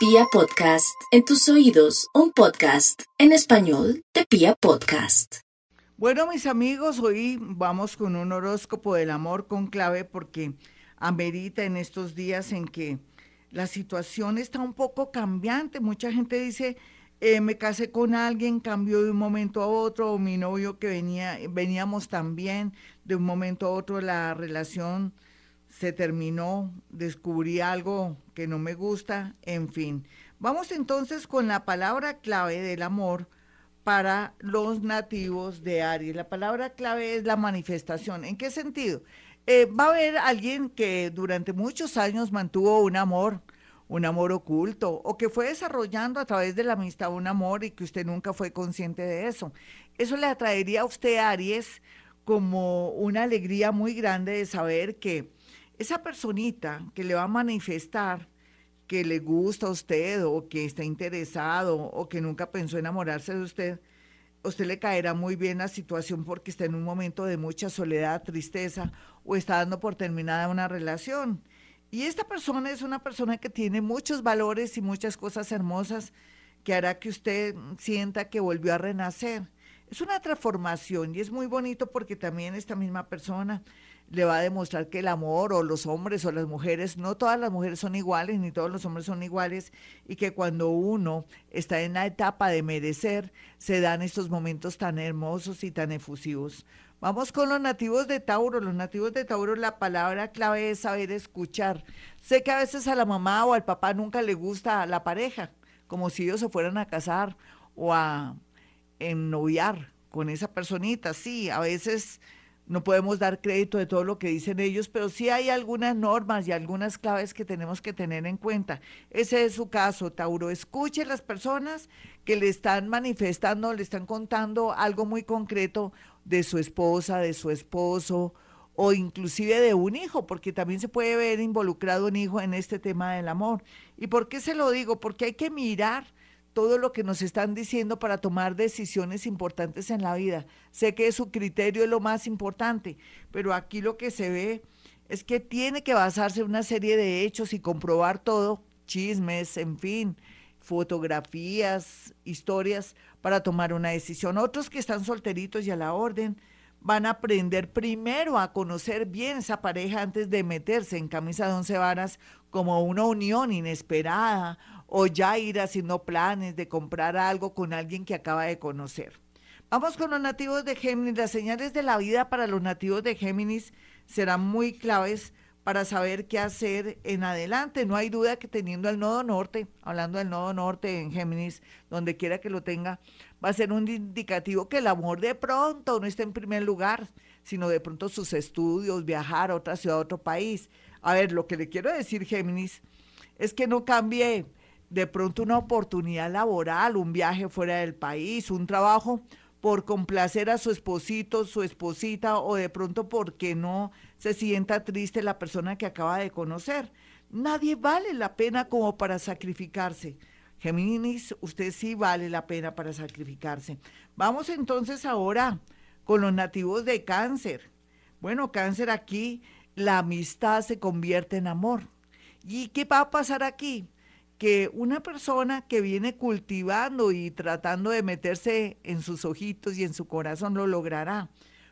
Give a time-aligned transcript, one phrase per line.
[0.00, 5.40] Pia Podcast, en tus oídos, un podcast en español de Pia Podcast.
[5.98, 10.54] Bueno, mis amigos, hoy vamos con un horóscopo del amor con clave porque
[10.96, 12.98] amerita en estos días en que
[13.50, 15.80] la situación está un poco cambiante.
[15.80, 16.78] Mucha gente dice,
[17.20, 20.86] eh, me casé con alguien, cambió de un momento a otro, o mi novio que
[20.86, 22.72] venía, veníamos también,
[23.04, 25.12] de un momento a otro la relación
[25.70, 30.06] se terminó, descubrí algo que no me gusta, en fin.
[30.38, 33.28] Vamos entonces con la palabra clave del amor
[33.84, 36.16] para los nativos de Aries.
[36.16, 38.24] La palabra clave es la manifestación.
[38.24, 39.02] ¿En qué sentido?
[39.46, 43.40] Eh, va a haber alguien que durante muchos años mantuvo un amor,
[43.88, 47.70] un amor oculto, o que fue desarrollando a través de la amistad un amor y
[47.70, 49.52] que usted nunca fue consciente de eso.
[49.98, 51.80] Eso le atraería a usted, Aries,
[52.24, 55.32] como una alegría muy grande de saber que
[55.80, 58.28] esa personita que le va a manifestar
[58.86, 63.40] que le gusta a usted o que está interesado o que nunca pensó enamorarse de
[63.40, 63.80] usted,
[64.42, 68.22] usted le caerá muy bien la situación porque está en un momento de mucha soledad,
[68.22, 68.92] tristeza
[69.24, 71.42] o está dando por terminada una relación.
[71.90, 76.12] Y esta persona es una persona que tiene muchos valores y muchas cosas hermosas
[76.62, 79.48] que hará que usted sienta que volvió a renacer.
[79.90, 83.62] Es una transformación y es muy bonito porque también esta misma persona
[84.10, 87.38] le va a demostrar que el amor o los hombres o las mujeres, no todas
[87.38, 89.72] las mujeres son iguales ni todos los hombres son iguales
[90.06, 94.98] y que cuando uno está en la etapa de merecer, se dan estos momentos tan
[94.98, 96.66] hermosos y tan efusivos.
[97.00, 98.60] Vamos con los nativos de Tauro.
[98.60, 101.82] Los nativos de Tauro, la palabra clave es saber escuchar.
[102.20, 105.50] Sé que a veces a la mamá o al papá nunca le gusta la pareja,
[105.86, 107.38] como si ellos se fueran a casar
[107.74, 108.36] o a
[108.98, 111.14] ennoviar con esa personita.
[111.14, 112.20] Sí, a veces
[112.66, 116.46] no podemos dar crédito de todo lo que dicen ellos, pero sí hay algunas normas
[116.46, 118.80] y algunas claves que tenemos que tener en cuenta.
[119.10, 120.50] Ese es su caso, Tauro.
[120.50, 121.88] Escuche las personas
[122.24, 125.92] que le están manifestando, le están contando algo muy concreto
[126.24, 128.34] de su esposa, de su esposo
[128.76, 132.78] o inclusive de un hijo, porque también se puede ver involucrado un hijo en este
[132.78, 133.62] tema del amor.
[133.98, 135.00] ¿Y por qué se lo digo?
[135.00, 136.06] Porque hay que mirar
[136.52, 140.46] todo lo que nos están diciendo para tomar decisiones importantes en la vida.
[140.70, 142.96] Sé que su criterio es lo más importante,
[143.30, 144.62] pero aquí lo que se ve
[145.08, 149.78] es que tiene que basarse en una serie de hechos y comprobar todo, chismes, en
[149.78, 150.16] fin,
[150.60, 154.38] fotografías, historias, para tomar una decisión.
[154.38, 156.40] Otros que están solteritos y a la orden
[156.80, 161.54] van a aprender primero a conocer bien esa pareja antes de meterse en camisa de
[161.54, 162.18] once varas
[162.50, 164.58] como una unión inesperada
[164.90, 169.20] o ya ir haciendo planes de comprar algo con alguien que acaba de conocer.
[169.70, 171.16] Vamos con los nativos de Géminis.
[171.16, 173.72] Las señales de la vida para los nativos de Géminis
[174.04, 177.86] serán muy claves para saber qué hacer en adelante.
[177.86, 182.16] No hay duda que teniendo el nodo norte, hablando del nodo norte en Géminis, donde
[182.16, 182.98] quiera que lo tenga,
[183.44, 187.06] va a ser un indicativo que el amor de pronto no esté en primer lugar,
[187.44, 190.68] sino de pronto sus estudios, viajar a otra ciudad, a otro país.
[191.00, 192.82] A ver, lo que le quiero decir, Géminis,
[193.38, 194.46] es que no cambie
[194.90, 199.22] de pronto una oportunidad laboral, un viaje fuera del país, un trabajo
[199.60, 205.22] por complacer a su esposito, su esposita, o de pronto porque no se sienta triste
[205.22, 206.92] la persona que acaba de conocer.
[207.30, 210.16] Nadie vale la pena como para sacrificarse.
[210.58, 213.78] Géminis, usted sí vale la pena para sacrificarse.
[214.16, 215.60] Vamos entonces ahora
[216.04, 217.70] con los nativos de cáncer.
[218.20, 219.42] Bueno, cáncer aquí,
[219.74, 221.88] la amistad se convierte en amor.
[222.44, 223.88] ¿Y qué va a pasar aquí?
[224.40, 229.92] Que una persona que viene cultivando y tratando de meterse en sus ojitos y en
[229.92, 231.28] su corazón lo logrará.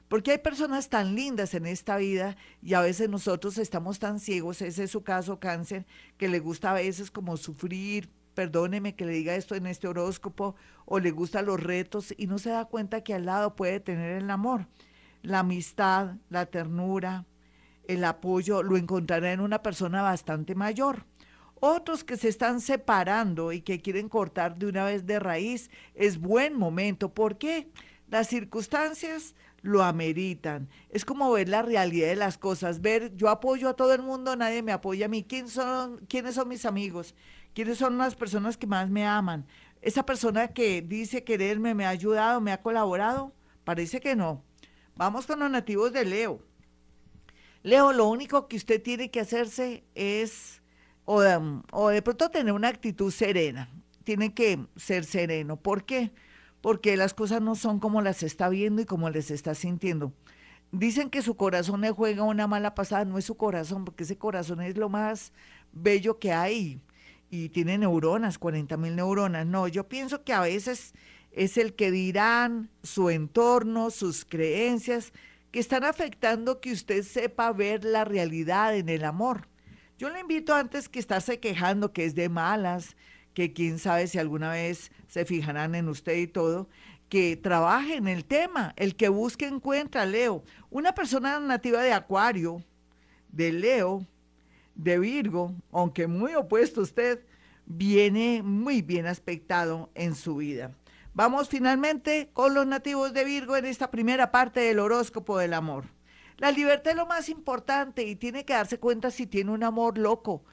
[0.07, 4.61] Porque hay personas tan lindas en esta vida y a veces nosotros estamos tan ciegos,
[4.61, 5.87] ese es su caso cáncer,
[6.19, 10.55] que le gusta a veces como sufrir, perdóneme que le diga esto en este horóscopo,
[10.85, 14.19] o le gustan los retos y no se da cuenta que al lado puede tener
[14.19, 14.67] el amor,
[15.23, 17.25] la amistad, la ternura,
[17.87, 21.07] el apoyo, lo encontrará en una persona bastante mayor.
[21.61, 26.19] Otros que se están separando y que quieren cortar de una vez de raíz, es
[26.19, 27.13] buen momento.
[27.13, 27.71] ¿Por qué?
[28.09, 30.69] Las circunstancias lo ameritan.
[30.91, 34.37] Es como ver la realidad de las cosas, ver yo apoyo a todo el mundo,
[34.37, 35.25] nadie me apoya a mí.
[35.25, 37.15] ¿Quién son, ¿Quiénes son mis amigos?
[37.55, 39.47] ¿Quiénes son las personas que más me aman?
[39.83, 43.33] ¿Esa persona que dice quererme me ha ayudado, me ha colaborado?
[43.65, 44.45] Parece que no.
[44.97, 46.41] Vamos con los nativos de Leo.
[47.63, 50.58] Leo, lo único que usted tiene que hacerse es
[51.11, 53.71] o de, pronto tener una actitud serena.
[54.05, 55.57] Tiene que ser sereno.
[55.57, 56.13] ¿Por qué?
[56.61, 60.13] Porque las cosas no son como las está viendo y como les está sintiendo.
[60.71, 64.19] Dicen que su corazón le juega una mala pasada, no es su corazón, porque ese
[64.19, 65.33] corazón es lo más
[65.73, 66.83] bello que hay.
[67.31, 69.47] y tiene neuronas, 40 mil neuronas.
[69.47, 70.95] No, yo pienso que a veces
[71.31, 75.13] es el que dirán, su entorno, sus creencias,
[75.51, 79.49] que están afectando que usted sepa ver la realidad en el amor.
[79.99, 82.97] Yo le invito antes que estarse quejando que es de malas,
[83.35, 86.69] que quién sabe si alguna vez se fijarán en usted y todo,
[87.09, 88.75] que trabaje en el tema.
[88.77, 90.45] El que busque encuentra, Leo.
[90.71, 92.63] Una persona nativa de Acuario,
[93.33, 94.07] de Leo,
[94.77, 97.25] de Virgo, aunque muy opuesto a usted,
[97.67, 100.71] viene muy bien aspectado en su vida.
[101.13, 105.98] Vamos finalmente con los nativos de Virgo en esta primera parte del horóscopo del amor.
[106.39, 109.99] La libertad es lo más importante y tiene que darse cuenta si tiene un amor
[109.99, 110.45] loco,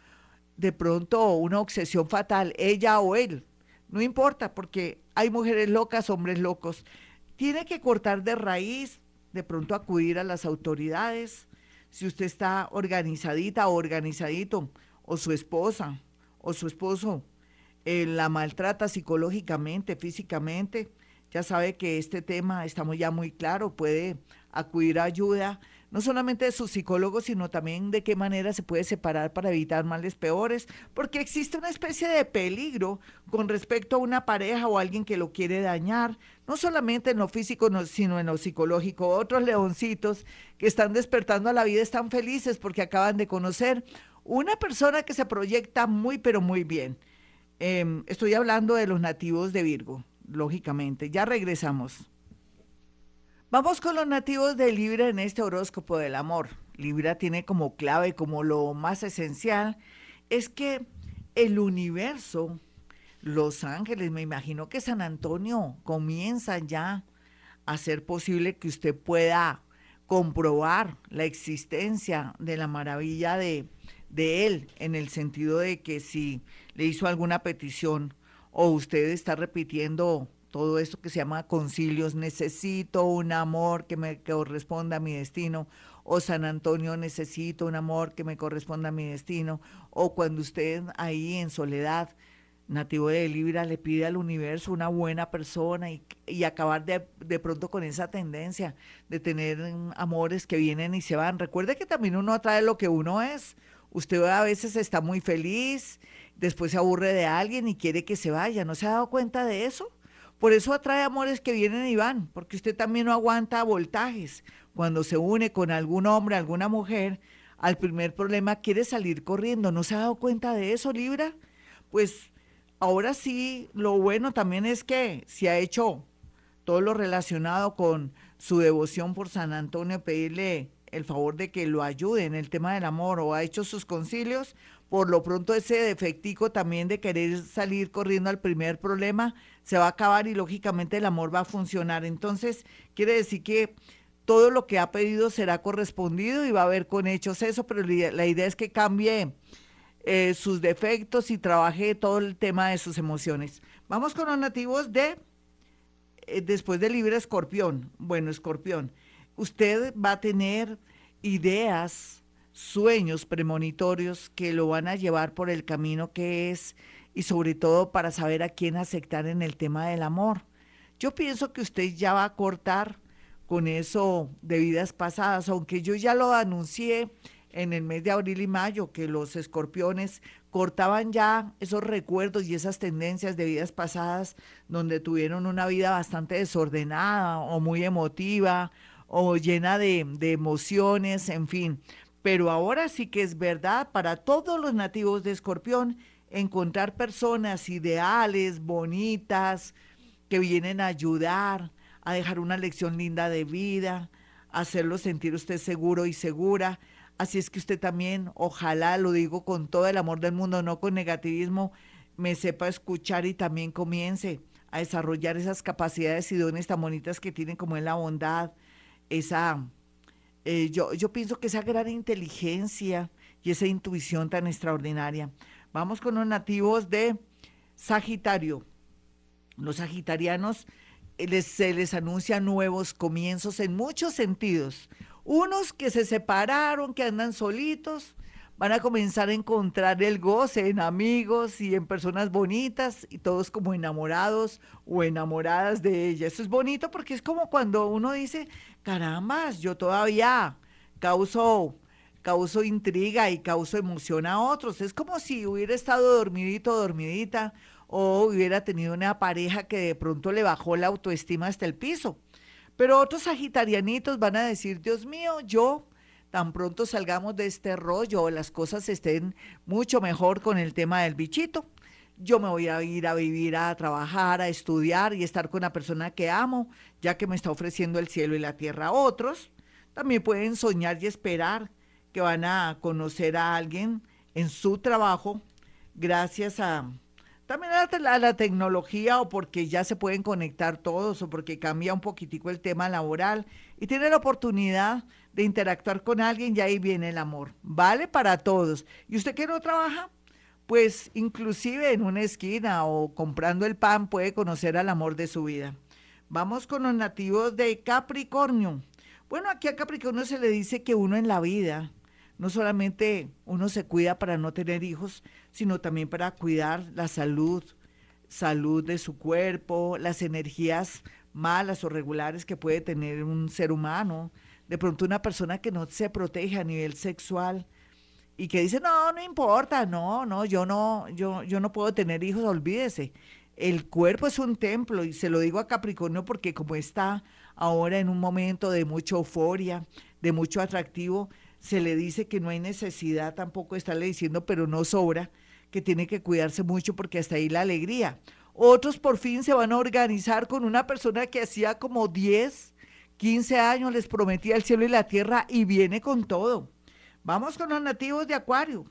[0.58, 3.46] de pronto una obsesión fatal, ella o él.
[3.90, 6.86] No importa, porque hay mujeres locas, hombres locos.
[7.36, 9.00] Tiene que cortar de raíz,
[9.32, 11.48] de pronto acudir a las autoridades.
[11.90, 14.72] Si usted está organizadita o organizadito,
[15.04, 16.02] o su esposa
[16.40, 17.24] o su esposo
[17.86, 20.90] la maltrata psicológicamente, físicamente,
[21.30, 24.18] ya sabe que este tema estamos ya muy claro, puede
[24.52, 25.60] acudir a ayuda,
[25.96, 29.84] no solamente de su psicólogo, sino también de qué manera se puede separar para evitar
[29.86, 33.00] males peores, porque existe una especie de peligro
[33.32, 37.28] con respecto a una pareja o alguien que lo quiere dañar, no solamente en lo
[37.28, 39.08] físico, sino en lo psicológico.
[39.08, 40.26] Otros leoncitos
[40.58, 43.84] que están despertando a la vida están felices porque acaban de conocer
[44.24, 46.98] una persona que se proyecta muy, pero muy bien
[47.60, 51.10] Em, estoy hablando de los nativos de Virgo, lógicamente.
[51.10, 52.10] Ya regresamos.
[53.52, 56.50] Vamos con los nativos de Libra en este horóscopo del amor.
[56.78, 59.78] Libra tiene como clave, como lo más esencial,
[60.32, 60.88] es que
[61.36, 62.60] el universo,
[63.22, 67.06] los ángeles, me imagino que San Antonio comienza ya
[67.68, 69.62] a hacer posible que usted pueda
[70.08, 73.70] comprobar la existencia de la maravilla de,
[74.10, 76.42] de él, en el sentido de que si
[76.74, 78.16] le hizo alguna petición
[78.52, 84.22] o usted está repitiendo todo esto que se llama concilios, necesito un amor que me
[84.22, 85.68] corresponda a mi destino,
[86.06, 89.60] o San Antonio necesito un amor que me corresponda a mi destino,
[89.90, 92.16] o cuando usted ahí en soledad,
[92.70, 97.40] nativo de Libra, le pide al universo una buena persona y, y acabar de, de,
[97.40, 98.76] pronto con esa tendencia
[99.10, 99.60] de tener
[99.98, 101.38] amores que vienen y se van.
[101.38, 103.58] Recuerde que también uno atrae lo que uno es.
[103.92, 106.00] Usted a veces está muy feliz,
[106.38, 108.64] después se aburre de alguien y quiere que se vaya.
[108.64, 109.92] ¿No se ha dado cuenta de eso?
[110.40, 114.44] Por eso atrae amores que vienen y van, porque usted también no aguanta voltajes.
[114.74, 117.20] Cuando se une con algún hombre, alguna mujer,
[117.58, 119.72] al primer problema quiere salir corriendo.
[119.72, 121.34] ¿No se ha dado cuenta de eso, Libra?
[121.90, 122.32] Pues
[122.80, 126.04] ahora sí, lo bueno también es que se ha hecho
[126.66, 131.84] todo lo relacionado con su devoción por San Antonio, pedirle el favor de que lo
[131.84, 134.56] ayude en el tema del amor o ha hecho sus concilios,
[134.90, 139.86] por lo pronto ese defectico también de querer salir corriendo al primer problema se va
[139.86, 142.06] a acabar y lógicamente el amor va a funcionar.
[142.06, 143.76] Entonces, quiere decir que
[144.24, 147.82] todo lo que ha pedido será correspondido y va a haber con hechos eso, pero
[147.84, 149.34] la idea es que cambie
[150.04, 153.62] eh, sus defectos y trabaje todo el tema de sus emociones.
[153.88, 155.18] Vamos con los nativos de,
[156.28, 157.92] eh, después de Libre Escorpión.
[157.98, 158.92] Bueno, Escorpión
[159.36, 160.78] usted va a tener
[161.22, 166.76] ideas, sueños premonitorios que lo van a llevar por el camino que es
[167.14, 170.42] y sobre todo para saber a quién aceptar en el tema del amor.
[171.00, 173.00] Yo pienso que usted ya va a cortar
[173.48, 177.10] con eso de vidas pasadas, aunque yo ya lo anuncié
[177.52, 182.56] en el mes de abril y mayo, que los escorpiones cortaban ya esos recuerdos y
[182.56, 184.36] esas tendencias de vidas pasadas
[184.68, 188.72] donde tuvieron una vida bastante desordenada o muy emotiva
[189.08, 191.82] o llena de, emociones, en fin.
[192.22, 195.98] Pero ahora sí que es verdad para todos los nativos de Escorpión
[196.30, 199.74] encontrar personas ideales, bonitas,
[200.28, 201.72] que vienen a ayudar,
[202.02, 204.10] a dejar una lección linda de vida,
[204.52, 206.80] a hacerlo sentir usted seguro y segura.
[207.18, 210.80] Así es que usted también, ojalá, lo digo con todo el amor del mundo, no
[210.80, 211.72] con negativismo,
[212.18, 217.32] me sepa escuchar y también comience a desarrollar esas capacidades y dones tan bonitas que
[217.32, 218.52] tienen como es la bondad,
[219.10, 219.68] esa,
[220.44, 223.10] eh, yo, yo pienso que esa gran inteligencia
[223.44, 225.32] y esa intuición tan extraordinaria.
[225.72, 227.18] Vamos con los nativos de
[227.76, 228.66] Sagitario.
[229.58, 230.68] Los sagitarianos
[231.18, 234.90] eh, les, se les anuncian nuevos comienzos en muchos sentidos.
[235.24, 238.15] Unos que se separaron, que andan solitos,
[238.58, 243.52] van a comenzar a encontrar el goce en amigos y en personas bonitas y todos
[243.52, 246.28] como enamorados o enamoradas de ella.
[246.28, 248.48] Eso es bonito porque es como cuando uno dice,
[248.84, 250.58] caramba, yo todavía
[251.00, 251.76] causo,
[252.22, 254.80] causo intriga y causo emoción a otros.
[254.82, 257.54] Es como si hubiera estado dormidito, dormidita,
[257.88, 262.18] o hubiera tenido una pareja que de pronto le bajó la autoestima hasta el piso.
[262.76, 265.88] Pero otros sagitarianitos van a decir, Dios mío, yo
[266.30, 271.16] tan pronto salgamos de este rollo, las cosas estén mucho mejor con el tema del
[271.16, 271.66] bichito.
[272.18, 275.74] Yo me voy a ir a vivir, a trabajar, a estudiar y estar con la
[275.74, 276.70] persona que amo,
[277.02, 278.92] ya que me está ofreciendo el cielo y la tierra.
[278.92, 279.52] Otros
[279.94, 281.72] también pueden soñar y esperar
[282.12, 284.02] que van a conocer a alguien
[284.34, 285.42] en su trabajo
[285.96, 286.90] gracias a
[287.46, 292.02] también a la, tecnología o porque ya se pueden conectar todos o porque cambia un
[292.02, 293.46] poquitico el tema laboral
[293.80, 295.04] y tiene la oportunidad
[295.36, 297.54] de interactuar con alguien y ahí viene el amor.
[297.62, 298.86] Vale para todos.
[299.08, 300.10] ¿Y usted que no trabaja?
[300.66, 305.44] Pues inclusive en una esquina o comprando el pan puede conocer al amor de su
[305.44, 305.76] vida.
[306.30, 308.82] Vamos con los nativos de Capricornio.
[309.30, 311.92] Bueno, aquí a Capricornio se le dice que uno en la vida
[312.38, 317.64] no solamente uno se cuida para no tener hijos, sino también para cuidar la salud,
[318.28, 324.32] salud de su cuerpo, las energías malas o regulares que puede tener un ser humano.
[324.68, 327.68] De pronto una persona que no se protege a nivel sexual
[328.38, 332.24] y que dice, no, no importa, no, no, yo no, yo, yo no puedo tener
[332.24, 333.14] hijos, olvídese.
[333.56, 337.24] El cuerpo es un templo y se lo digo a Capricornio porque como está
[337.56, 339.86] ahora en un momento de mucha euforia,
[340.22, 341.30] de mucho atractivo,
[341.60, 345.32] se le dice que no hay necesidad tampoco estarle diciendo, pero no sobra,
[345.72, 348.20] que tiene que cuidarse mucho porque hasta ahí la alegría.
[348.54, 352.74] Otros por fin se van a organizar con una persona que hacía como 10,
[353.18, 356.70] 15 años les prometía el cielo y la tierra y viene con todo.
[357.24, 358.86] Vamos con los nativos de Acuario.